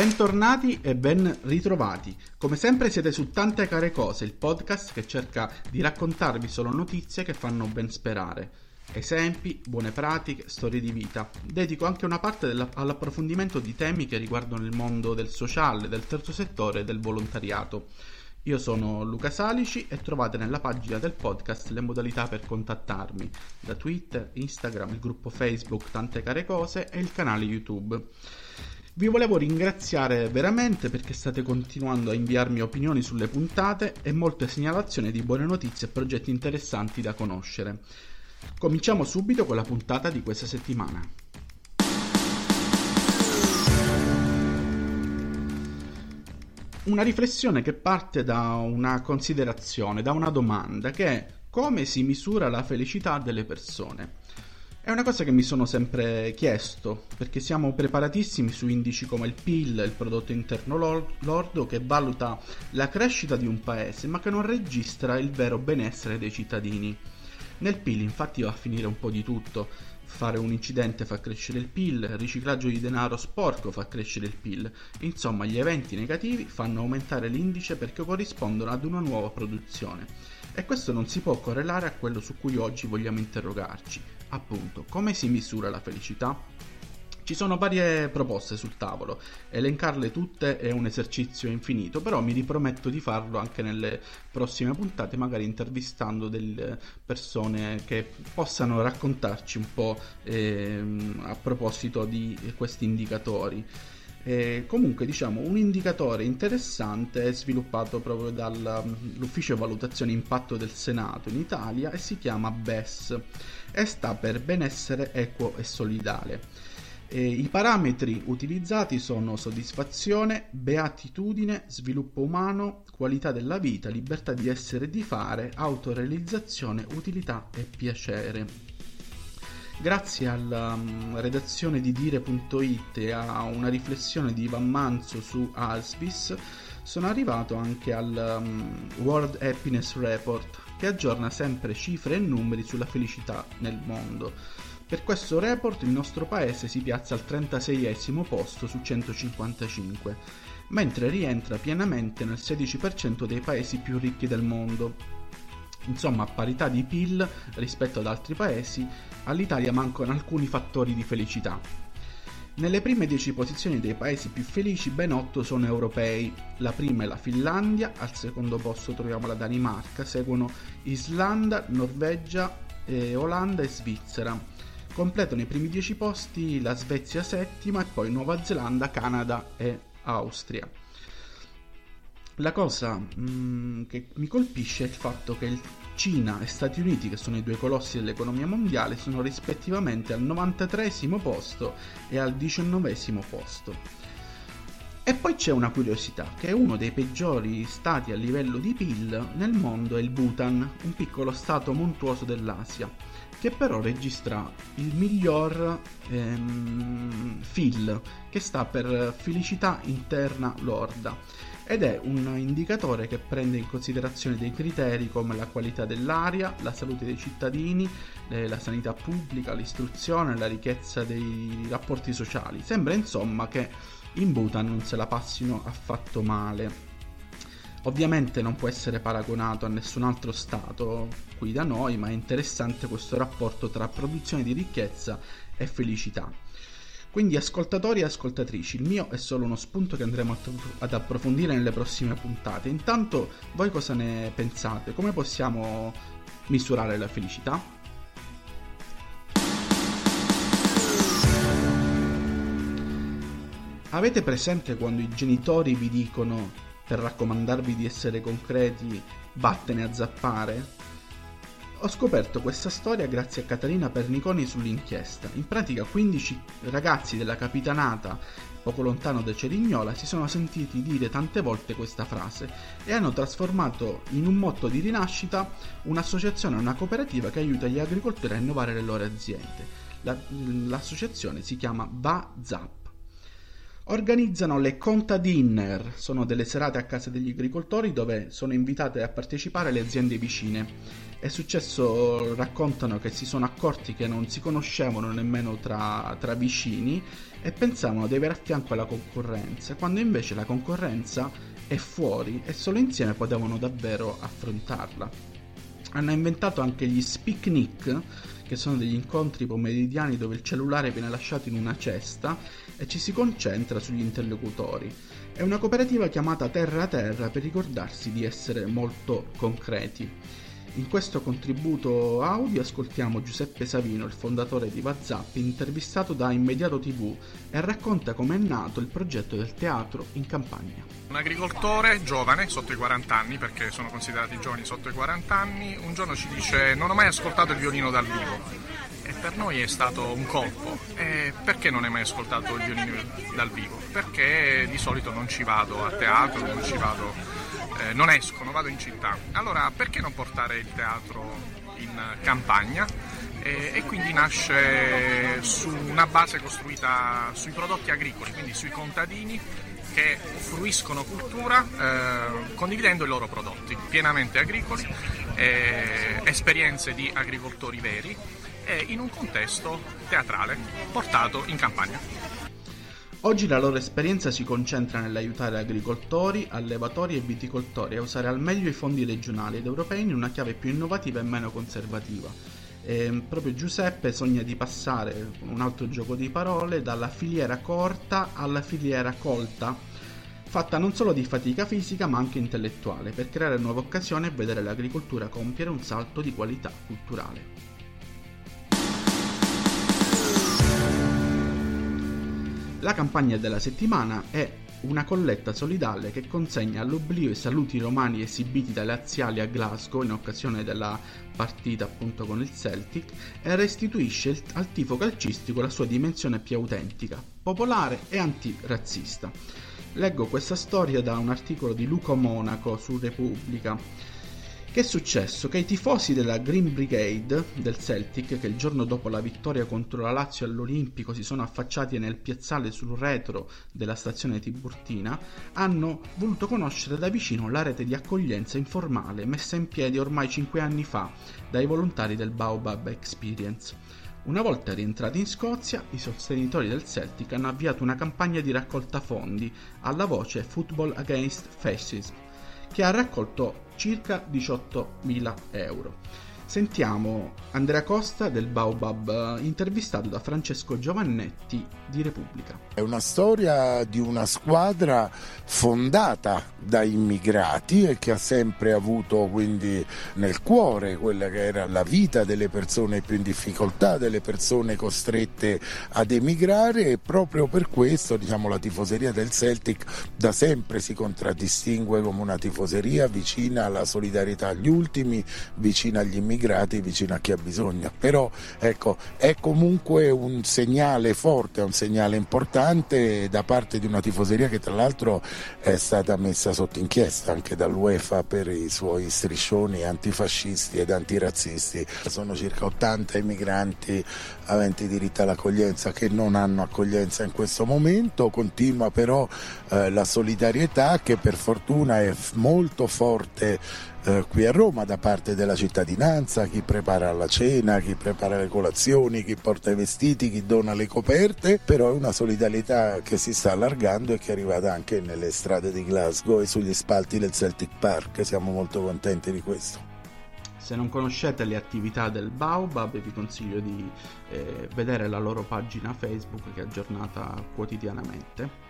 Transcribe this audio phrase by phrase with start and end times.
[0.00, 2.16] Bentornati e ben ritrovati.
[2.38, 7.22] Come sempre siete su Tante Care Cose, il podcast che cerca di raccontarvi solo notizie
[7.22, 8.50] che fanno ben sperare.
[8.92, 11.28] Esempi, buone pratiche, storie di vita.
[11.42, 16.32] Dedico anche una parte all'approfondimento di temi che riguardano il mondo del sociale, del terzo
[16.32, 17.88] settore e del volontariato.
[18.44, 23.74] Io sono Luca Salici e trovate nella pagina del podcast le modalità per contattarmi da
[23.74, 28.02] Twitter, Instagram, il gruppo Facebook Tante Care Cose e il canale YouTube.
[28.92, 35.12] Vi volevo ringraziare veramente perché state continuando a inviarmi opinioni sulle puntate e molte segnalazioni
[35.12, 37.78] di buone notizie e progetti interessanti da conoscere.
[38.58, 41.00] Cominciamo subito con la puntata di questa settimana.
[46.84, 52.48] Una riflessione che parte da una considerazione, da una domanda che è come si misura
[52.48, 54.18] la felicità delle persone?
[54.90, 59.34] È una cosa che mi sono sempre chiesto, perché siamo preparatissimi su indici come il
[59.40, 64.42] PIL, il prodotto interno lordo, che valuta la crescita di un paese, ma che non
[64.42, 66.96] registra il vero benessere dei cittadini.
[67.58, 69.68] Nel PIL infatti va a finire un po' di tutto.
[70.02, 74.34] Fare un incidente fa crescere il PIL, il riciclaggio di denaro sporco fa crescere il
[74.34, 74.72] PIL.
[75.02, 80.04] Insomma, gli eventi negativi fanno aumentare l'indice perché corrispondono ad una nuova produzione.
[80.52, 85.14] E questo non si può correlare a quello su cui oggi vogliamo interrogarci, appunto, come
[85.14, 86.36] si misura la felicità?
[87.22, 92.90] Ci sono varie proposte sul tavolo, elencarle tutte è un esercizio infinito, però mi riprometto
[92.90, 94.00] di farlo anche nelle
[94.32, 102.36] prossime puntate, magari intervistando delle persone che possano raccontarci un po' ehm, a proposito di
[102.56, 103.64] questi indicatori.
[104.22, 111.38] E comunque diciamo un indicatore interessante è sviluppato proprio dall'ufficio valutazione impatto del Senato in
[111.38, 113.18] Italia e si chiama BES
[113.72, 116.40] e sta per benessere equo e solidale.
[117.08, 124.84] E I parametri utilizzati sono soddisfazione, beatitudine, sviluppo umano, qualità della vita, libertà di essere
[124.84, 128.69] e di fare, autorealizzazione, utilità e piacere.
[129.80, 136.34] Grazie alla um, redazione di dire.it e a una riflessione di Ivan Manzo su Alsbis,
[136.82, 142.84] sono arrivato anche al um, World Happiness Report, che aggiorna sempre cifre e numeri sulla
[142.84, 144.30] felicità nel mondo.
[144.86, 147.96] Per questo report il nostro paese si piazza al 36
[148.28, 150.16] posto su 155,
[150.68, 155.19] mentre rientra pienamente nel 16% dei paesi più ricchi del mondo,
[155.86, 158.86] Insomma, a parità di PIL rispetto ad altri paesi,
[159.24, 161.58] all'Italia mancano alcuni fattori di felicità.
[162.60, 166.30] Nelle prime 10 posizioni dei paesi più felici ben 8 sono europei.
[166.58, 170.50] La prima è la Finlandia, al secondo posto troviamo la Danimarca, seguono
[170.82, 172.54] Islanda, Norvegia,
[172.84, 174.38] eh, Olanda e Svizzera.
[174.92, 180.68] Completano i primi 10 posti la Svezia settima e poi Nuova Zelanda, Canada e Austria.
[182.36, 185.58] La cosa mh, mm, che mi colpisce è il fatto che
[185.94, 190.90] Cina e Stati Uniti, che sono i due colossi dell'economia mondiale, sono rispettivamente al 93
[191.22, 191.74] posto
[192.08, 192.96] e al 19
[193.28, 193.74] posto.
[195.02, 199.52] E poi c'è una curiosità, che uno dei peggiori stati a livello di PIL nel
[199.52, 202.90] mondo è il Bhutan, un piccolo stato montuoso dell'Asia,
[203.38, 211.16] che però registra il miglior ehm, FIL, che sta per felicità interna lorda
[211.70, 216.72] ed è un indicatore che prende in considerazione dei criteri come la qualità dell'aria, la
[216.72, 217.88] salute dei cittadini,
[218.26, 222.60] la sanità pubblica, l'istruzione, la ricchezza dei rapporti sociali.
[222.60, 223.70] Sembra insomma che
[224.14, 226.88] in Bhutan non se la passino affatto male.
[227.84, 231.06] Ovviamente non può essere paragonato a nessun altro stato
[231.38, 235.20] qui da noi, ma è interessante questo rapporto tra produzione di ricchezza
[235.56, 236.28] e felicità.
[237.10, 240.36] Quindi ascoltatori e ascoltatrici, il mio è solo uno spunto che andremo
[240.78, 242.68] ad approfondire nelle prossime puntate.
[242.68, 244.94] Intanto voi cosa ne pensate?
[244.94, 245.92] Come possiamo
[246.46, 247.78] misurare la felicità?
[253.90, 256.52] Avete presente quando i genitori vi dicono,
[256.86, 259.02] per raccomandarvi di essere concreti,
[259.32, 260.89] vattene a zappare?
[261.82, 265.30] Ho scoperto questa storia grazie a Caterina Perniconi sull'inchiesta.
[265.32, 268.18] In pratica 15 ragazzi della capitanata
[268.62, 272.50] poco lontano da Cerignola si sono sentiti dire tante volte questa frase
[272.84, 275.50] e hanno trasformato in un motto di rinascita
[275.84, 279.66] un'associazione, una cooperativa che aiuta gli agricoltori a innovare le loro aziende.
[280.02, 280.14] La,
[280.66, 282.78] l'associazione si chiama VAZAP
[283.84, 289.08] organizzano le Conta Dinner, sono delle serate a casa degli agricoltori dove sono invitate a
[289.08, 291.08] partecipare le aziende vicine.
[291.20, 297.02] È successo, raccontano che si sono accorti che non si conoscevano nemmeno tra, tra vicini
[297.42, 301.30] e pensavano di avere a fianco la concorrenza, quando invece la concorrenza
[301.66, 305.10] è fuori e solo insieme potevano davvero affrontarla.
[305.92, 308.00] Hanno inventato anche gli Speaknik,
[308.42, 312.38] che sono degli incontri pomeridiani dove il cellulare viene lasciato in una cesta
[312.78, 314.90] e ci si concentra sugli interlocutori.
[315.34, 320.48] È una cooperativa chiamata Terra a Terra per ricordarsi di essere molto concreti.
[320.74, 327.12] In questo contributo audio ascoltiamo Giuseppe Savino, il fondatore di WhatsApp, intervistato da Immediato TV
[327.50, 330.84] e racconta come è nato il progetto del teatro in campagna.
[331.08, 335.76] Un agricoltore giovane, sotto i 40 anni, perché sono considerati giovani sotto i 40 anni,
[335.76, 338.78] un giorno ci dice non ho mai ascoltato il violino dal vivo.
[339.02, 340.78] E per noi è stato un colpo.
[340.94, 343.02] E perché non hai mai ascoltato il violino
[343.34, 343.76] dal vivo?
[343.90, 347.39] Perché di solito non ci vado a teatro, non ci vado
[347.88, 349.16] eh, non escono, vado in città.
[349.32, 352.86] Allora perché non portare il teatro in campagna?
[353.42, 359.40] E, e quindi nasce su una base costruita sui prodotti agricoli, quindi sui contadini
[359.92, 364.86] che fruiscono cultura eh, condividendo i loro prodotti pienamente agricoli,
[365.34, 368.16] eh, esperienze di agricoltori veri
[368.64, 370.56] e in un contesto teatrale
[370.92, 371.98] portato in campagna.
[373.22, 378.70] Oggi la loro esperienza si concentra nell'aiutare agricoltori, allevatori e viticoltori a usare al meglio
[378.70, 382.32] i fondi regionali ed europei in una chiave più innovativa e meno conservativa.
[382.82, 388.30] E proprio Giuseppe sogna di passare, con un altro gioco di parole, dalla filiera corta
[388.32, 389.76] alla filiera colta,
[390.44, 394.62] fatta non solo di fatica fisica ma anche intellettuale, per creare nuove occasioni e vedere
[394.62, 397.69] l'agricoltura compiere un salto di qualità culturale.
[402.82, 404.50] La campagna della settimana è
[404.82, 410.12] una colletta solidale che consegna all'oblio i saluti romani esibiti dai laziali a Glasgow in
[410.12, 410.98] occasione della
[411.36, 413.12] partita appunto con il Celtic
[413.42, 419.30] e restituisce al tifo calcistico la sua dimensione più autentica, popolare e antirazzista.
[419.94, 423.76] Leggo questa storia da un articolo di Luco Monaco su Repubblica.
[424.72, 425.48] Che è successo?
[425.48, 430.00] Che i tifosi della Green Brigade del Celtic, che il giorno dopo la vittoria contro
[430.00, 435.18] la Lazio all'Olimpico si sono affacciati nel piazzale sul retro della stazione Tiburtina,
[435.54, 440.60] hanno voluto conoscere da vicino la rete di accoglienza informale messa in piedi ormai 5
[440.60, 441.10] anni fa
[441.50, 443.74] dai volontari del Baobab Experience.
[444.26, 449.00] Una volta rientrati in Scozia, i sostenitori del Celtic hanno avviato una campagna di raccolta
[449.00, 452.14] fondi alla voce Football Against Fascism,
[452.72, 455.94] che ha raccolto circa 18.000 euro.
[456.50, 462.58] Sentiamo Andrea Costa del Baobab intervistato da Francesco Giovannetti di Repubblica.
[462.74, 469.84] È una storia di una squadra fondata da immigrati e che ha sempre avuto quindi
[470.14, 475.60] nel cuore quella che era la vita delle persone più in difficoltà, delle persone costrette
[475.90, 479.84] ad emigrare e proprio per questo diciamo, la tifoseria del Celtic
[480.16, 485.24] da sempre si contraddistingue come una tifoseria vicina alla solidarietà agli ultimi,
[485.54, 487.92] vicina agli immigrati immigrati vicino a chi ha bisogno.
[487.98, 494.48] Però ecco, è comunque un segnale forte, un segnale importante da parte di una tifoseria
[494.48, 495.22] che tra l'altro
[495.60, 501.86] è stata messa sotto inchiesta anche dall'UEFA per i suoi striscioni antifascisti ed antirazzisti.
[502.06, 504.02] Sono circa 80 immigranti
[504.46, 509.28] aventi diritto all'accoglienza che non hanno accoglienza in questo momento, continua però
[509.68, 513.58] eh, la solidarietà che per fortuna è molto forte
[514.04, 518.48] eh, qui a Roma da parte della cittadinanza, chi prepara la cena, chi prepara le
[518.48, 523.34] colazioni, chi porta i vestiti, chi dona le coperte, però è una solidarietà che si
[523.34, 527.32] sta allargando e che è arrivata anche nelle strade di Glasgow e sugli spalti del
[527.32, 529.88] Celtic Park, siamo molto contenti di questo.
[530.56, 533.90] Se non conoscete le attività del Baobab vi consiglio di
[534.30, 538.69] eh, vedere la loro pagina Facebook che è aggiornata quotidianamente.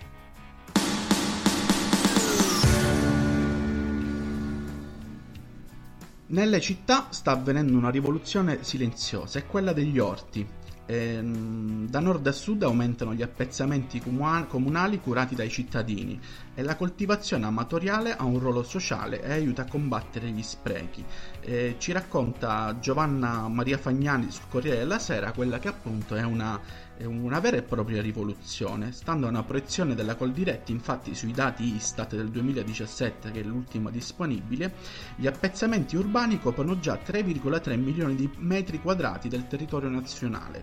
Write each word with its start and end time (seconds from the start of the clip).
Nelle 6.30 6.60
città 6.60 7.08
sta 7.10 7.32
avvenendo 7.32 7.76
una 7.76 7.90
rivoluzione 7.90 8.62
silenziosa, 8.62 9.40
è 9.40 9.46
quella 9.46 9.72
degli 9.72 9.99
orti. 9.99 10.46
Ehm, 10.87 11.88
da 11.88 11.99
nord 11.99 12.25
a 12.25 12.32
sud 12.32 12.62
aumentano 12.62 13.14
gli 13.14 13.22
appezzamenti 13.22 14.00
comunali 14.00 15.00
curati 15.00 15.34
dai 15.34 15.49
cittadini 15.49 16.20
e 16.54 16.62
la 16.62 16.76
coltivazione 16.76 17.46
amatoriale 17.46 18.16
ha 18.16 18.25
un 18.25 18.38
ruolo 18.38 18.62
sociale 18.62 19.22
e 19.22 19.32
aiuta 19.32 19.62
a 19.62 19.68
combattere 19.68 20.30
gli 20.30 20.42
sprechi. 20.42 21.04
Eh, 21.40 21.75
ci 21.78 21.90
racconta 21.90 22.78
Giovanna 22.78 23.49
Maria 23.49 23.78
Fagnani 23.78 24.30
sul 24.30 24.44
Corriere 24.49 24.78
della 24.78 25.00
Sera 25.00 25.32
quella 25.32 25.58
che 25.58 25.66
appunto 25.66 26.14
è 26.14 26.22
una, 26.22 26.60
è 27.00 27.07
una 27.07 27.40
vera 27.40 27.57
e 27.57 27.62
propria 27.62 28.02
rivoluzione. 28.02 28.92
Stando 28.92 29.25
a 29.25 29.30
una 29.30 29.42
proiezione 29.42 29.95
della 29.95 30.16
Coldiretti, 30.16 30.71
infatti 30.71 31.14
sui 31.14 31.33
dati 31.33 31.75
Istat 31.75 32.14
del 32.14 32.28
2017, 32.28 33.30
che 33.30 33.40
è 33.40 33.42
l'ultimo 33.42 33.88
disponibile, 33.88 34.75
gli 35.16 35.26
appezzamenti 35.26 35.97
urbani 35.97 36.38
coprono 36.38 36.78
già 36.78 37.00
3,3 37.02 37.78
milioni 37.78 38.16
di 38.16 38.30
metri 38.37 38.80
quadrati 38.83 39.28
del 39.28 39.47
territorio 39.47 39.88
nazionale. 39.88 40.62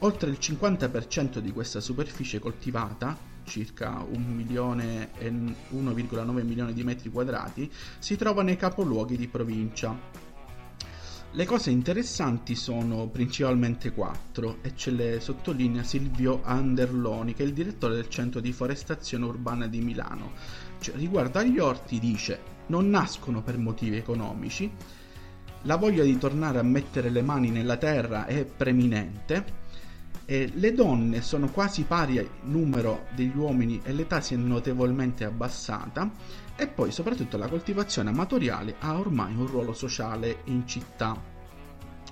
Oltre 0.00 0.28
il 0.28 0.36
50% 0.38 1.38
di 1.38 1.50
questa 1.50 1.80
superficie 1.80 2.40
coltivata 2.40 3.16
circa 3.44 4.04
1 4.06 4.22
milione 4.34 5.12
e 5.16 5.30
1,9 5.30 6.44
milioni 6.44 6.74
di 6.74 6.84
metri 6.84 7.10
quadrati, 7.10 7.72
si 7.98 8.16
trova 8.16 8.42
nei 8.42 8.56
capoluoghi 8.56 9.16
di 9.16 9.28
provincia. 9.28 10.28
Le 11.32 11.44
cose 11.44 11.70
interessanti 11.70 12.56
sono 12.56 13.06
principalmente 13.06 13.92
quattro 13.92 14.58
e 14.62 14.72
ce 14.74 14.90
le 14.90 15.20
sottolinea 15.20 15.84
Silvio 15.84 16.40
Anderloni 16.42 17.34
che 17.34 17.44
è 17.44 17.46
il 17.46 17.52
direttore 17.52 17.94
del 17.94 18.08
centro 18.08 18.40
di 18.40 18.52
forestazione 18.52 19.26
urbana 19.26 19.68
di 19.68 19.80
Milano. 19.80 20.32
Cioè, 20.80 20.96
riguardo 20.96 21.38
agli 21.38 21.60
orti 21.60 22.00
dice 22.00 22.58
non 22.66 22.90
nascono 22.90 23.42
per 23.42 23.58
motivi 23.58 23.96
economici, 23.96 24.68
la 25.62 25.76
voglia 25.76 26.02
di 26.02 26.18
tornare 26.18 26.58
a 26.58 26.64
mettere 26.64 27.10
le 27.10 27.22
mani 27.22 27.50
nella 27.50 27.76
terra 27.76 28.26
è 28.26 28.44
preminente, 28.44 29.58
le 30.26 30.74
donne 30.74 31.22
sono 31.22 31.48
quasi 31.50 31.82
pari 31.82 32.18
al 32.18 32.28
numero 32.42 33.06
degli 33.14 33.36
uomini 33.36 33.80
e 33.82 33.92
l'età 33.92 34.20
si 34.20 34.34
è 34.34 34.36
notevolmente 34.36 35.24
abbassata 35.24 36.10
e 36.60 36.66
poi 36.66 36.92
soprattutto 36.92 37.38
la 37.38 37.48
coltivazione 37.48 38.10
amatoriale 38.10 38.76
ha 38.80 38.98
ormai 38.98 39.34
un 39.34 39.46
ruolo 39.46 39.72
sociale 39.72 40.42
in 40.44 40.66
città. 40.66 41.18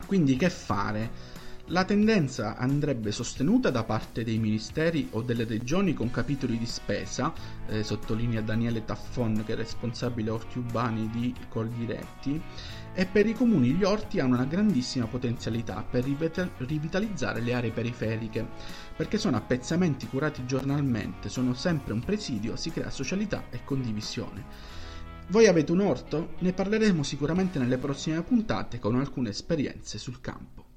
Quindi 0.06 0.36
che 0.36 0.48
fare? 0.48 1.10
La 1.70 1.84
tendenza 1.84 2.56
andrebbe 2.56 3.12
sostenuta 3.12 3.70
da 3.70 3.84
parte 3.84 4.24
dei 4.24 4.38
ministeri 4.38 5.08
o 5.10 5.20
delle 5.20 5.44
regioni 5.44 5.92
con 5.92 6.10
capitoli 6.10 6.56
di 6.56 6.64
spesa, 6.64 7.30
eh, 7.66 7.82
sottolinea 7.82 8.40
Daniele 8.40 8.86
Taffon 8.86 9.42
che 9.44 9.52
è 9.52 9.56
responsabile 9.56 10.30
orti 10.30 10.60
urbani 10.60 11.10
di 11.10 11.34
Coldiretti, 11.50 12.40
e 12.94 13.04
per 13.04 13.26
i 13.26 13.34
comuni 13.34 13.72
gli 13.72 13.84
orti 13.84 14.18
hanno 14.18 14.36
una 14.36 14.46
grandissima 14.46 15.04
potenzialità 15.08 15.82
per 15.82 16.04
rivitalizzare 16.04 17.42
le 17.42 17.52
aree 17.52 17.70
periferiche, 17.70 18.48
perché 18.96 19.18
sono 19.18 19.36
appezzamenti 19.36 20.06
curati 20.06 20.46
giornalmente, 20.46 21.28
sono 21.28 21.52
sempre 21.52 21.92
un 21.92 22.00
presidio, 22.00 22.56
si 22.56 22.70
crea 22.70 22.88
socialità 22.88 23.44
e 23.50 23.62
condivisione. 23.64 24.42
Voi 25.28 25.46
avete 25.46 25.72
un 25.72 25.80
orto? 25.80 26.30
Ne 26.38 26.54
parleremo 26.54 27.02
sicuramente 27.02 27.58
nelle 27.58 27.76
prossime 27.76 28.22
puntate 28.22 28.78
con 28.78 28.96
alcune 28.96 29.28
esperienze 29.28 29.98
sul 29.98 30.22
campo. 30.22 30.67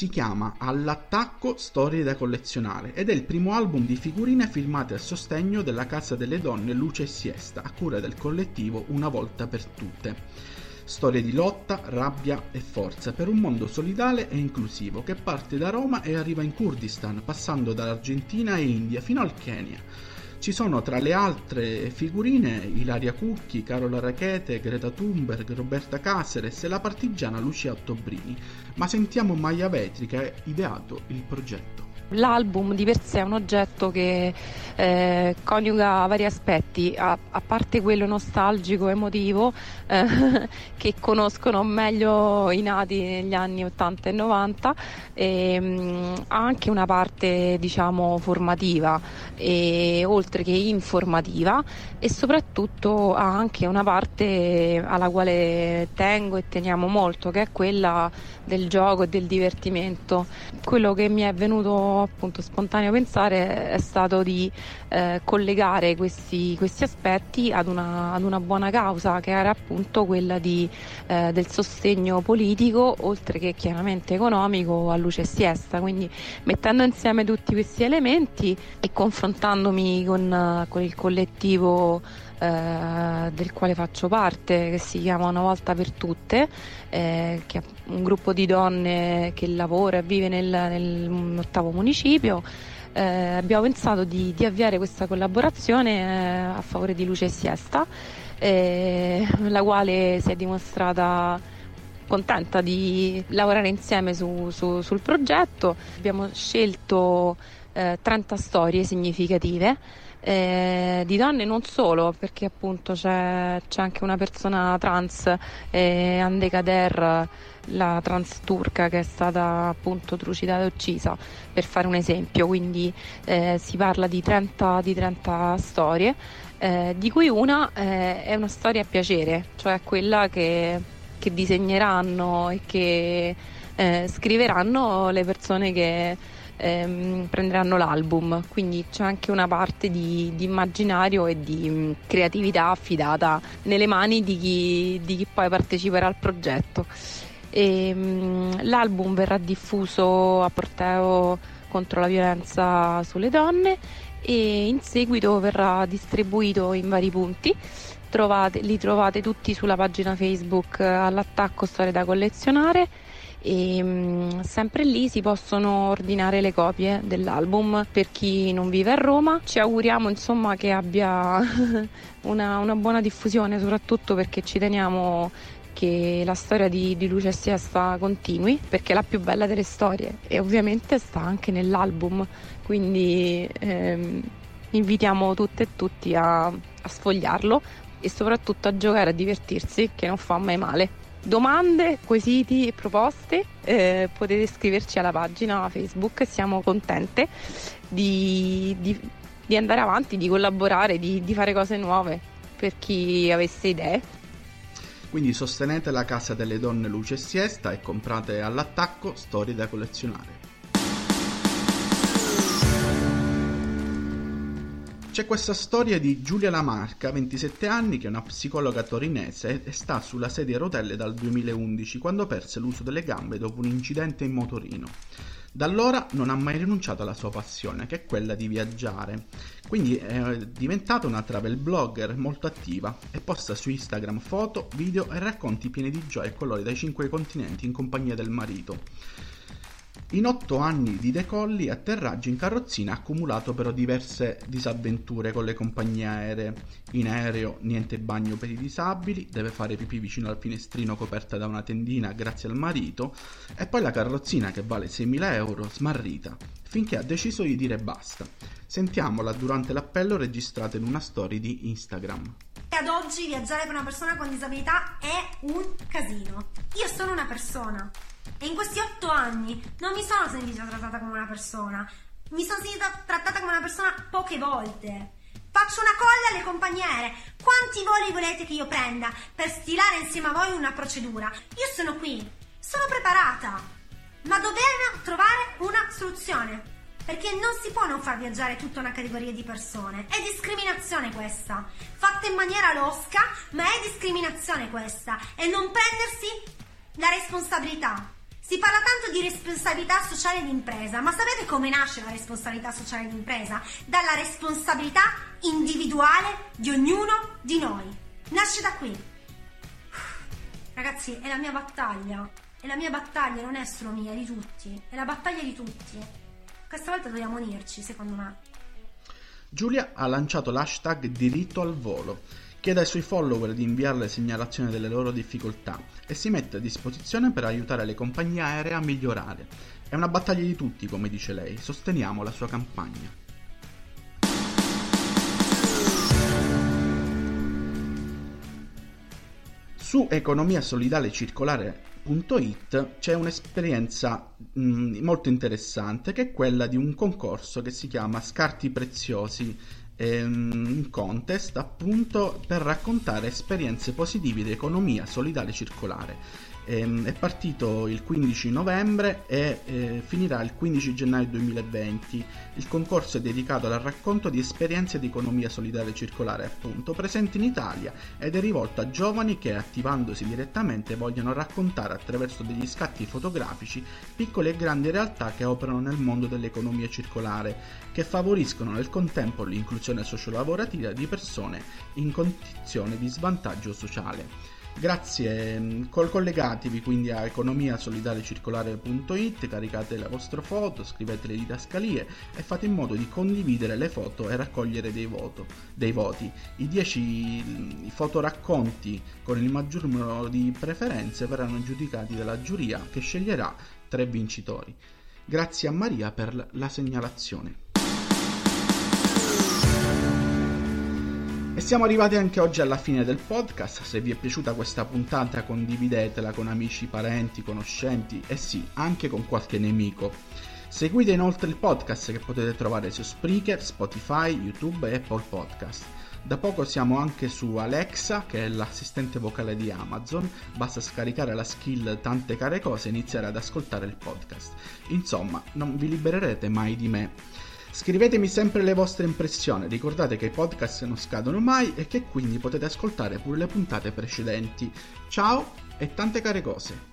Si 0.00 0.08
chiama 0.08 0.54
All'attacco 0.56 1.58
Storie 1.58 2.02
da 2.02 2.16
collezionare 2.16 2.94
ed 2.94 3.10
è 3.10 3.12
il 3.12 3.24
primo 3.24 3.52
album 3.52 3.84
di 3.84 3.96
figurine 3.96 4.48
firmate 4.48 4.94
a 4.94 4.98
sostegno 4.98 5.60
della 5.60 5.84
Casa 5.84 6.16
delle 6.16 6.40
Donne 6.40 6.72
Luce 6.72 7.02
e 7.02 7.06
Siesta 7.06 7.62
a 7.62 7.70
cura 7.70 8.00
del 8.00 8.16
collettivo 8.16 8.86
Una 8.88 9.08
volta 9.08 9.46
per 9.46 9.62
tutte. 9.62 10.16
Storie 10.84 11.20
di 11.20 11.34
lotta, 11.34 11.82
rabbia 11.84 12.44
e 12.50 12.60
forza 12.60 13.12
per 13.12 13.28
un 13.28 13.40
mondo 13.40 13.66
solidale 13.66 14.30
e 14.30 14.38
inclusivo 14.38 15.02
che 15.02 15.16
parte 15.16 15.58
da 15.58 15.68
Roma 15.68 16.00
e 16.00 16.14
arriva 16.14 16.42
in 16.42 16.54
Kurdistan, 16.54 17.20
passando 17.22 17.74
dall'Argentina 17.74 18.56
e 18.56 18.62
India 18.62 19.02
fino 19.02 19.20
al 19.20 19.34
Kenya 19.34 20.09
ci 20.40 20.52
sono 20.52 20.80
tra 20.80 20.98
le 20.98 21.12
altre 21.12 21.90
figurine 21.90 22.62
Ilaria 22.64 23.12
Cucchi, 23.12 23.62
Carola 23.62 24.00
Rachete, 24.00 24.58
Greta 24.58 24.88
Thunberg, 24.88 25.52
Roberta 25.52 26.00
Caceres 26.00 26.64
e 26.64 26.68
la 26.68 26.80
partigiana 26.80 27.38
Lucia 27.38 27.72
Ottobrini, 27.72 28.34
ma 28.76 28.88
sentiamo 28.88 29.34
Maia 29.34 29.68
Vetri 29.68 30.06
che 30.06 30.16
ha 30.16 30.32
ideato 30.44 31.02
il 31.08 31.22
progetto. 31.28 31.89
L'album 32.14 32.74
di 32.74 32.84
per 32.84 33.00
sé 33.00 33.20
è 33.20 33.22
un 33.22 33.34
oggetto 33.34 33.90
che 33.90 34.34
eh, 34.74 35.36
coniuga 35.44 36.06
vari 36.06 36.24
aspetti, 36.24 36.94
a, 36.96 37.16
a, 37.30 37.40
parte 37.40 37.80
quello 37.80 38.06
nostalgico, 38.06 38.88
emotivo, 38.88 39.52
eh, 39.86 40.48
che 40.76 40.94
conoscono 40.98 41.62
meglio 41.62 42.50
i 42.50 42.62
nati 42.62 43.00
negli 43.00 43.34
anni 43.34 43.64
80 43.64 44.08
e 44.08 44.12
90, 44.12 44.74
e, 45.12 45.60
mh, 45.60 46.24
ha 46.28 46.36
anche 46.36 46.70
una 46.70 46.86
parte 46.86 47.58
diciamo 47.60 48.18
formativa, 48.18 49.00
e, 49.36 50.04
oltre 50.04 50.42
che 50.42 50.50
informativa, 50.50 51.62
e 51.98 52.10
soprattutto 52.10 53.14
ha 53.14 53.36
anche 53.36 53.66
una 53.66 53.84
parte 53.84 54.82
alla 54.84 55.10
quale 55.10 55.88
tengo 55.94 56.38
e 56.38 56.44
teniamo 56.48 56.88
molto, 56.88 57.30
che 57.30 57.42
è 57.42 57.46
quella 57.52 58.10
del 58.50 58.68
gioco 58.68 59.04
e 59.04 59.08
del 59.08 59.24
divertimento. 59.26 60.26
Quello 60.64 60.92
che 60.92 61.08
mi 61.08 61.22
è 61.22 61.32
venuto 61.32 62.02
appunto 62.02 62.42
spontaneo 62.42 62.90
pensare 62.90 63.70
è 63.70 63.78
stato 63.78 64.22
di 64.24 64.50
eh, 64.88 65.20
collegare 65.22 65.94
questi, 65.94 66.56
questi 66.56 66.82
aspetti 66.82 67.52
ad 67.52 67.68
una, 67.68 68.12
ad 68.12 68.24
una, 68.24 68.40
buona 68.40 68.70
causa 68.70 69.20
che 69.20 69.30
era 69.30 69.50
appunto 69.50 70.04
quella 70.04 70.38
di, 70.38 70.68
eh, 71.06 71.30
del 71.32 71.46
sostegno 71.48 72.20
politico 72.20 72.96
oltre 73.00 73.38
che 73.38 73.54
chiaramente 73.54 74.14
economico 74.14 74.90
a 74.90 74.96
luce 74.96 75.24
siesta 75.24 75.78
quindi 75.78 76.10
mettendo 76.44 76.82
insieme 76.82 77.24
tutti 77.24 77.52
questi 77.52 77.84
elementi 77.84 78.56
e 78.80 78.90
confrontandomi 78.92 80.04
con, 80.04 80.66
con 80.68 80.82
il 80.82 80.94
collettivo 80.94 82.02
eh, 82.40 83.30
del 83.32 83.52
quale 83.52 83.74
faccio 83.74 84.08
parte, 84.08 84.70
che 84.70 84.78
si 84.78 84.98
chiama 84.98 85.28
Una 85.28 85.42
volta 85.42 85.74
per 85.74 85.90
tutte, 85.92 86.48
eh, 86.88 87.42
che 87.46 87.58
è 87.58 87.62
un 87.88 88.02
gruppo 88.02 88.32
di 88.32 88.46
donne 88.46 89.32
che 89.34 89.46
lavora 89.46 89.98
e 89.98 90.02
vive 90.02 90.28
nel, 90.28 90.46
nell'ottavo 90.46 91.70
municipio. 91.70 92.42
Eh, 92.92 93.02
abbiamo 93.02 93.64
pensato 93.64 94.04
di, 94.04 94.32
di, 94.34 94.46
avviare 94.46 94.78
questa 94.78 95.06
collaborazione 95.06 96.00
eh, 96.00 96.38
a 96.56 96.62
favore 96.62 96.94
di 96.94 97.04
Luce 97.04 97.26
e 97.26 97.28
Siesta, 97.28 97.86
eh, 98.38 99.26
la 99.40 99.62
quale 99.62 100.20
si 100.22 100.32
è 100.32 100.34
dimostrata 100.34 101.38
contenta 102.08 102.62
di 102.62 103.22
lavorare 103.28 103.68
insieme 103.68 104.14
su, 104.14 104.48
su, 104.48 104.80
sul 104.80 105.00
progetto. 105.00 105.76
Abbiamo 105.98 106.28
scelto 106.32 107.36
30 107.72 108.36
storie 108.36 108.82
significative 108.82 109.76
eh, 110.20 111.02
di 111.06 111.16
donne 111.16 111.44
non 111.44 111.62
solo, 111.62 112.14
perché 112.18 112.46
appunto 112.46 112.92
c'è, 112.92 113.60
c'è 113.68 113.80
anche 113.80 114.04
una 114.04 114.16
persona 114.16 114.76
trans, 114.78 115.32
eh, 115.70 116.18
Ande 116.18 116.50
Kader, 116.50 117.28
la 117.72 118.00
trans 118.02 118.40
turca 118.40 118.88
che 118.88 119.00
è 119.00 119.02
stata 119.02 119.68
appunto 119.68 120.16
trucidata 120.16 120.62
e 120.62 120.66
uccisa, 120.66 121.16
per 121.52 121.64
fare 121.64 121.86
un 121.86 121.94
esempio, 121.94 122.46
quindi 122.46 122.92
eh, 123.24 123.56
si 123.58 123.76
parla 123.76 124.06
di 124.06 124.20
30, 124.20 124.80
di 124.82 124.94
30 124.94 125.56
storie, 125.58 126.14
eh, 126.58 126.94
di 126.96 127.10
cui 127.10 127.28
una 127.28 127.70
eh, 127.72 128.24
è 128.24 128.34
una 128.34 128.48
storia 128.48 128.82
a 128.82 128.86
piacere, 128.88 129.46
cioè 129.56 129.80
quella 129.82 130.28
che, 130.28 130.80
che 131.18 131.32
disegneranno 131.32 132.50
e 132.50 132.60
che 132.66 133.34
eh, 133.74 134.06
scriveranno 134.08 135.10
le 135.10 135.24
persone 135.24 135.72
che 135.72 136.16
ehm, 136.60 137.26
prenderanno 137.30 137.76
l'album, 137.76 138.42
quindi 138.48 138.84
c'è 138.90 139.02
anche 139.02 139.30
una 139.30 139.48
parte 139.48 139.90
di, 139.90 140.32
di 140.34 140.44
immaginario 140.44 141.26
e 141.26 141.40
di 141.40 141.68
mh, 141.68 141.74
mm, 141.74 141.92
creatività 142.06 142.70
affidata 142.70 143.40
nelle 143.62 143.86
mani 143.86 144.22
di 144.22 144.38
chi, 144.38 145.00
di 145.02 145.16
chi 145.16 145.26
poi 145.32 145.48
parteciperà 145.48 146.06
al 146.06 146.16
progetto. 146.18 146.86
E, 147.50 147.94
mh, 147.94 147.98
mm, 147.98 148.52
l'album 148.62 149.14
verrà 149.14 149.38
diffuso 149.38 150.42
a 150.42 150.50
Porteo 150.50 151.38
contro 151.68 152.00
la 152.00 152.06
violenza 152.06 153.02
sulle 153.04 153.30
donne 153.30 153.78
e 154.22 154.66
in 154.66 154.80
seguito 154.80 155.40
verrà 155.40 155.86
distribuito 155.86 156.72
in 156.72 156.88
vari 156.88 157.10
punti. 157.10 157.54
Trovate, 158.10 158.60
li 158.60 158.76
trovate 158.76 159.22
tutti 159.22 159.54
sulla 159.54 159.76
pagina 159.76 160.16
Facebook 160.16 160.80
all'attacco 160.80 161.64
Storie 161.64 161.92
da 161.92 162.04
collezionare 162.04 162.88
e 163.42 163.82
mh, 163.82 164.42
sempre 164.42 164.84
lì 164.84 165.08
si 165.08 165.22
possono 165.22 165.88
ordinare 165.88 166.40
le 166.40 166.52
copie 166.52 167.00
dell'album 167.02 167.86
per 167.90 168.10
chi 168.12 168.52
non 168.52 168.68
vive 168.68 168.92
a 168.92 168.96
Roma. 168.96 169.40
Ci 169.44 169.58
auguriamo 169.58 170.08
insomma 170.08 170.56
che 170.56 170.70
abbia 170.70 171.40
una, 172.22 172.58
una 172.58 172.74
buona 172.76 173.00
diffusione, 173.00 173.58
soprattutto 173.58 174.14
perché 174.14 174.42
ci 174.42 174.58
teniamo 174.58 175.30
che 175.72 176.22
la 176.24 176.34
storia 176.34 176.68
di, 176.68 176.96
di 176.96 177.08
Luce 177.08 177.28
e 177.28 177.32
Siesta 177.32 177.96
continui 177.98 178.60
perché 178.68 178.92
è 178.92 178.94
la 178.94 179.02
più 179.02 179.20
bella 179.20 179.46
delle 179.46 179.62
storie 179.62 180.18
e 180.26 180.38
ovviamente 180.38 180.98
sta 180.98 181.20
anche 181.20 181.52
nell'album 181.52 182.26
quindi 182.62 183.48
ehm, 183.60 184.20
invitiamo 184.70 185.32
tutte 185.34 185.62
e 185.62 185.68
tutti 185.76 186.14
a, 186.14 186.46
a 186.46 186.88
sfogliarlo 186.88 187.62
e 188.00 188.10
soprattutto 188.10 188.68
a 188.68 188.76
giocare 188.76 189.10
a 189.10 189.12
divertirsi 189.12 189.90
che 189.94 190.06
non 190.06 190.16
fa 190.16 190.38
mai 190.38 190.56
male 190.56 190.90
domande, 191.22 191.98
quesiti 192.04 192.66
e 192.66 192.72
proposte 192.72 193.44
eh, 193.64 194.08
potete 194.16 194.46
scriverci 194.46 194.98
alla 194.98 195.12
pagina 195.12 195.68
Facebook, 195.68 196.26
siamo 196.26 196.62
contente 196.62 197.28
di, 197.88 198.74
di, 198.78 198.98
di 199.46 199.56
andare 199.56 199.80
avanti, 199.80 200.16
di 200.16 200.28
collaborare, 200.28 200.98
di, 200.98 201.22
di 201.22 201.34
fare 201.34 201.52
cose 201.52 201.76
nuove 201.76 202.20
per 202.56 202.74
chi 202.78 203.30
avesse 203.32 203.68
idee. 203.68 204.00
Quindi 205.10 205.32
sostenete 205.32 205.90
la 205.90 206.04
Casa 206.04 206.34
delle 206.34 206.60
Donne 206.60 206.86
Luce 206.86 207.14
e 207.14 207.16
Siesta 207.16 207.72
e 207.72 207.80
comprate 207.80 208.40
all'attacco 208.40 209.14
storie 209.16 209.54
da 209.54 209.66
collezionare. 209.66 210.49
C'è 215.10 215.26
questa 215.26 215.54
storia 215.54 215.98
di 215.98 216.22
Giulia 216.22 216.50
Lamarca, 216.50 217.10
27 217.10 217.66
anni, 217.66 217.98
che 217.98 218.06
è 218.06 218.10
una 218.10 218.22
psicologa 218.22 218.84
torinese 218.84 219.64
e 219.64 219.72
sta 219.72 220.00
sulla 220.00 220.28
sedia 220.28 220.54
a 220.54 220.60
rotelle 220.60 220.94
dal 220.94 221.14
2011, 221.14 221.98
quando 221.98 222.26
perse 222.26 222.60
l'uso 222.60 222.84
delle 222.84 223.02
gambe 223.02 223.36
dopo 223.36 223.58
un 223.58 223.66
incidente 223.66 224.22
in 224.22 224.30
motorino. 224.30 224.86
Da 225.50 225.64
allora 225.64 226.06
non 226.12 226.30
ha 226.30 226.36
mai 226.36 226.58
rinunciato 226.58 227.02
alla 227.02 227.12
sua 227.12 227.28
passione, 227.28 227.86
che 227.86 227.96
è 227.96 228.06
quella 228.06 228.36
di 228.36 228.46
viaggiare. 228.46 229.26
Quindi 229.68 229.96
è 229.96 230.38
diventata 230.46 231.08
una 231.08 231.22
travel 231.22 231.56
blogger 231.56 232.16
molto 232.16 232.46
attiva 232.46 232.96
e 233.10 233.20
posta 233.20 233.56
su 233.56 233.68
Instagram 233.68 234.20
foto, 234.20 234.68
video 234.76 235.10
e 235.10 235.18
racconti 235.18 235.70
pieni 235.70 235.90
di 235.90 236.06
gioia 236.06 236.28
e 236.28 236.34
colori 236.34 236.62
dai 236.62 236.76
cinque 236.76 237.08
continenti 237.08 237.66
in 237.66 237.72
compagnia 237.72 238.14
del 238.14 238.30
marito. 238.30 238.78
In 240.14 240.26
otto 240.26 240.58
anni 240.58 240.96
di 240.96 241.12
decolli 241.12 241.66
e 241.66 241.70
atterraggi 241.70 242.30
in 242.30 242.36
carrozzina 242.36 242.90
ha 242.90 242.96
accumulato 242.96 243.54
però 243.54 243.70
diverse 243.70 244.40
disavventure 244.48 245.30
con 245.30 245.44
le 245.44 245.54
compagnie 245.54 246.04
aeree. 246.04 246.54
In 246.92 247.08
aereo 247.08 247.58
niente 247.60 247.96
bagno 248.00 248.34
per 248.34 248.50
i 248.50 248.56
disabili, 248.56 249.28
deve 249.30 249.50
fare 249.50 249.76
pipì 249.76 250.00
vicino 250.00 250.28
al 250.28 250.38
finestrino 250.40 250.96
coperta 250.96 251.36
da 251.36 251.46
una 251.46 251.62
tendina 251.62 252.10
grazie 252.10 252.48
al 252.48 252.56
marito 252.56 253.14
e 253.54 253.68
poi 253.68 253.82
la 253.82 253.92
carrozzina 253.92 254.50
che 254.50 254.62
vale 254.62 254.86
6.000 254.86 255.32
euro 255.34 255.68
smarrita, 255.70 256.36
finché 256.68 256.96
ha 256.96 257.02
deciso 257.02 257.44
di 257.44 257.54
dire 257.54 257.78
basta. 257.78 258.26
Sentiamola 258.66 259.30
durante 259.30 259.72
l'appello 259.72 260.16
registrato 260.16 260.76
in 260.76 260.82
una 260.82 260.98
story 260.98 261.38
di 261.38 261.68
Instagram. 261.68 262.34
Ad 262.70 262.88
oggi 262.88 263.28
viaggiare 263.28 263.62
per 263.62 263.74
una 263.74 263.84
persona 263.84 264.16
con 264.16 264.28
disabilità 264.28 264.98
è 264.98 265.36
un 265.42 265.62
casino. 265.86 266.48
Io 266.74 266.88
sono 266.88 267.12
una 267.12 267.26
persona 267.26 267.88
e 268.38 268.46
in 268.46 268.54
questi 268.54 268.78
otto 268.78 269.10
anni 269.10 269.60
non 269.78 269.92
mi 269.92 270.02
sono 270.02 270.28
sentita 270.28 270.64
trattata 270.64 270.98
come 270.98 271.12
una 271.12 271.26
persona. 271.26 271.90
Mi 272.30 272.44
sono 272.44 272.62
sentita 272.62 273.02
trattata 273.06 273.40
come 273.40 273.52
una 273.52 273.60
persona 273.60 273.94
poche 274.10 274.38
volte. 274.38 275.12
Faccio 275.50 275.80
una 275.80 275.96
colla 275.98 276.28
alle 276.30 276.44
compagnie 276.44 276.84
aeree. 276.84 277.14
Quanti 277.42 277.84
voli 277.84 278.12
volete 278.12 278.46
che 278.46 278.52
io 278.52 278.66
prenda 278.66 279.12
per 279.34 279.50
stilare 279.50 279.98
insieme 279.98 280.28
a 280.28 280.32
voi 280.32 280.52
una 280.52 280.72
procedura? 280.72 281.30
Io 281.30 281.66
sono 281.74 281.96
qui, 281.96 282.28
sono 282.60 282.84
preparata, 282.88 283.60
ma 284.22 284.38
dobbiamo 284.38 285.02
trovare 285.02 285.56
una 285.58 285.88
soluzione. 285.90 286.78
Perché 287.04 287.32
non 287.32 287.52
si 287.60 287.72
può 287.72 287.86
non 287.86 288.00
far 288.00 288.18
viaggiare 288.18 288.54
tutta 288.56 288.78
una 288.78 288.92
categoria 288.92 289.32
di 289.32 289.42
persone. 289.42 290.06
È 290.08 290.22
discriminazione 290.22 291.12
questa. 291.12 291.68
Fatta 291.96 292.28
in 292.28 292.34
maniera 292.34 292.72
losca, 292.74 293.20
ma 293.50 293.64
è 293.64 293.80
discriminazione 293.82 294.70
questa. 294.70 295.18
E 295.34 295.48
non 295.48 295.72
prendersi 295.72 296.58
la 296.96 297.08
responsabilità. 297.08 298.18
Si 298.50 298.58
parla 298.58 298.78
tanto 298.78 299.16
di 299.16 299.22
responsabilità 299.28 300.02
sociale 300.08 300.42
d'impresa, 300.42 301.00
ma 301.00 301.12
sapete 301.12 301.46
come 301.46 301.68
nasce 301.68 302.02
la 302.02 302.10
responsabilità 302.10 302.72
sociale 302.72 303.06
d'impresa? 303.06 303.62
Dalla 303.86 304.14
responsabilità 304.16 305.02
individuale 305.42 306.50
di 306.56 306.70
ognuno 306.70 307.36
di 307.42 307.60
noi. 307.60 307.84
Nasce 308.30 308.60
da 308.60 308.72
qui. 308.72 308.92
Ragazzi, 310.74 311.16
è 311.22 311.28
la 311.28 311.36
mia 311.36 311.52
battaglia. 311.52 312.28
E 312.60 312.66
la 312.66 312.74
mia 312.74 312.90
battaglia 312.90 313.42
non 313.42 313.54
è 313.54 313.64
solo 313.64 313.90
mia, 313.92 314.10
è 314.10 314.16
di 314.16 314.24
tutti. 314.24 314.82
È 314.88 314.96
la 314.96 315.04
battaglia 315.04 315.44
di 315.44 315.54
tutti. 315.54 316.04
Questa 316.68 316.90
volta 316.90 317.08
dobbiamo 317.08 317.38
unirci, 317.38 317.82
secondo 317.82 318.14
me. 318.14 318.36
Giulia 319.48 319.92
ha 319.94 320.08
lanciato 320.08 320.50
l'hashtag 320.50 321.06
diritto 321.06 321.60
al 321.60 321.78
volo 321.78 322.22
chiede 322.60 322.80
ai 322.80 322.86
suoi 322.86 323.02
follower 323.02 323.54
di 323.54 323.62
inviarle 323.62 324.06
segnalazioni 324.06 324.70
delle 324.70 324.88
loro 324.88 325.10
difficoltà 325.10 325.80
e 326.06 326.12
si 326.14 326.28
mette 326.28 326.58
a 326.58 326.60
disposizione 326.60 327.32
per 327.32 327.44
aiutare 327.44 327.86
le 327.86 327.94
compagnie 327.94 328.42
aeree 328.42 328.74
a 328.74 328.80
migliorare. 328.80 329.46
È 329.88 329.94
una 329.94 330.08
battaglia 330.08 330.44
di 330.44 330.54
tutti, 330.54 330.86
come 330.86 331.08
dice 331.08 331.32
lei, 331.32 331.56
sosteniamo 331.56 332.22
la 332.22 332.30
sua 332.30 332.48
campagna. 332.48 333.16
Su 339.74 340.06
economiasolidale-circolare.it 340.08 342.98
c'è 343.00 343.14
un'esperienza 343.14 344.32
mh, 344.52 344.98
molto 345.00 345.28
interessante 345.28 346.12
che 346.12 346.22
è 346.22 346.32
quella 346.32 346.68
di 346.68 346.76
un 346.76 346.94
concorso 346.94 347.60
che 347.62 347.72
si 347.72 347.88
chiama 347.88 348.20
Scarti 348.20 348.70
Preziosi 348.70 349.58
un 350.06 350.86
contest 350.90 351.56
appunto 351.56 352.42
per 352.46 352.62
raccontare 352.62 353.26
esperienze 353.26 353.92
positive 353.92 354.42
di 354.42 354.50
economia 354.50 355.04
solidale 355.06 355.52
circolare. 355.52 356.16
ehm, 356.16 356.49
è 356.64 357.12
partito 357.18 357.88
il 357.88 358.02
15 358.04 358.50
novembre 358.50 359.24
e 359.26 359.60
eh, 359.64 360.02
finirà 360.04 360.40
il 360.42 360.54
15 360.54 360.94
gennaio 360.94 361.26
2020. 361.26 362.24
Il 362.54 362.68
concorso 362.68 363.16
è 363.16 363.20
dedicato 363.20 363.66
al 363.66 363.80
racconto 363.80 364.28
di 364.28 364.38
esperienze 364.38 364.98
di 364.98 365.06
economia 365.06 365.48
solidale 365.48 365.94
circolare, 365.94 366.44
appunto, 366.44 366.92
presenti 366.92 367.38
in 367.38 367.44
Italia 367.44 367.92
ed 368.18 368.36
è 368.36 368.40
rivolto 368.40 368.80
a 368.80 368.90
giovani 368.90 369.38
che, 369.38 369.54
attivandosi 369.54 370.24
direttamente, 370.24 370.94
vogliono 370.94 371.32
raccontare 371.32 371.94
attraverso 371.94 372.42
degli 372.42 372.66
scatti 372.66 373.06
fotografici 373.06 373.82
piccole 374.14 374.50
e 374.50 374.56
grandi 374.56 374.90
realtà 374.90 375.32
che 375.36 375.44
operano 375.44 375.80
nel 375.80 375.96
mondo 375.96 376.26
dell'economia 376.26 376.88
circolare, 376.88 377.56
che 377.92 378.04
favoriscono 378.04 378.72
nel 378.72 378.90
contempo 378.90 379.44
l'inclusione 379.44 380.04
sociolavorativa 380.04 380.92
di 380.92 381.06
persone 381.06 381.62
in 381.94 382.12
condizione 382.12 382.96
di 382.98 383.08
svantaggio 383.08 383.72
sociale. 383.72 384.59
Grazie, 384.78 385.58
mm, 385.58 385.84
collegatevi 385.90 386.80
quindi 386.80 387.10
a 387.10 387.24
economiasolidale-circolare.it, 387.26 389.46
caricate 389.46 389.98
la 389.98 390.08
vostra 390.08 390.40
foto, 390.40 390.82
scrivete 390.84 391.26
le 391.26 391.34
didascalie 391.34 392.06
e 392.34 392.42
fate 392.42 392.64
in 392.66 392.72
modo 392.72 392.94
di 392.94 393.06
condividere 393.08 393.76
le 393.76 393.90
foto 393.90 394.30
e 394.30 394.36
raccogliere 394.36 394.92
dei, 394.92 395.06
voto, 395.06 395.46
dei 395.74 395.92
voti. 395.92 396.30
I 396.56 396.68
10 396.68 397.00
mm, 397.00 397.88
fotoracconti 397.88 399.02
con 399.22 399.42
il 399.42 399.50
maggior 399.50 399.84
numero 399.84 400.28
di 400.28 400.54
preferenze 400.58 401.26
verranno 401.26 401.62
giudicati 401.62 402.16
dalla 402.16 402.40
giuria 402.40 402.80
che 402.90 403.00
sceglierà 403.00 403.54
tre 403.88 404.06
vincitori. 404.06 404.74
Grazie 405.24 405.68
a 405.68 405.72
Maria 405.72 406.10
per 406.10 406.48
la 406.52 406.68
segnalazione. 406.68 407.68
E 411.60 411.62
siamo 411.62 411.84
arrivati 411.84 412.16
anche 412.16 412.40
oggi 412.40 412.62
alla 412.62 412.78
fine 412.78 413.04
del 413.04 413.18
podcast. 413.18 413.82
Se 413.82 414.00
vi 414.00 414.12
è 414.12 414.14
piaciuta 414.14 414.54
questa 414.54 414.86
puntata 414.86 415.44
condividetela 415.44 416.32
con 416.32 416.48
amici, 416.48 416.86
parenti, 416.86 417.42
conoscenti 417.42 418.22
e 418.26 418.38
sì, 418.38 418.66
anche 418.72 419.08
con 419.10 419.26
qualche 419.26 419.58
nemico. 419.58 420.10
Seguite 420.68 421.12
inoltre 421.12 421.48
il 421.48 421.58
podcast 421.58 422.12
che 422.12 422.18
potete 422.18 422.56
trovare 422.56 422.90
su 422.90 423.02
Spreaker, 423.02 423.62
Spotify, 423.62 424.30
YouTube 424.30 424.90
e 424.90 424.94
Apple 424.94 425.22
Podcast. 425.28 425.84
Da 426.22 426.38
poco 426.38 426.64
siamo 426.64 426.96
anche 426.96 427.28
su 427.28 427.54
Alexa, 427.56 428.24
che 428.26 428.46
è 428.46 428.48
l'assistente 428.48 429.18
vocale 429.18 429.54
di 429.54 429.70
Amazon. 429.70 430.30
Basta 430.56 430.80
scaricare 430.80 431.34
la 431.34 431.44
skill 431.44 432.00
Tante 432.00 432.38
care 432.38 432.60
cose 432.60 432.88
e 432.88 432.92
iniziare 432.92 433.26
ad 433.26 433.36
ascoltare 433.36 433.84
il 433.84 433.96
podcast. 433.96 434.54
Insomma, 434.88 435.42
non 435.52 435.76
vi 435.76 435.88
libererete 435.90 436.48
mai 436.48 436.74
di 436.74 436.88
me. 436.88 437.10
Scrivetemi 437.72 438.26
sempre 438.26 438.62
le 438.62 438.74
vostre 438.74 439.06
impressioni, 439.06 439.68
ricordate 439.68 440.16
che 440.16 440.26
i 440.26 440.30
podcast 440.30 440.84
non 440.84 440.96
scadono 440.96 441.38
mai 441.38 441.72
e 441.76 441.86
che 441.86 442.02
quindi 442.02 442.38
potete 442.38 442.64
ascoltare 442.64 443.18
pure 443.18 443.38
le 443.38 443.46
puntate 443.46 443.92
precedenti. 443.92 444.70
Ciao 445.08 445.52
e 445.78 445.94
tante 445.94 446.20
care 446.20 446.42
cose! 446.42 446.89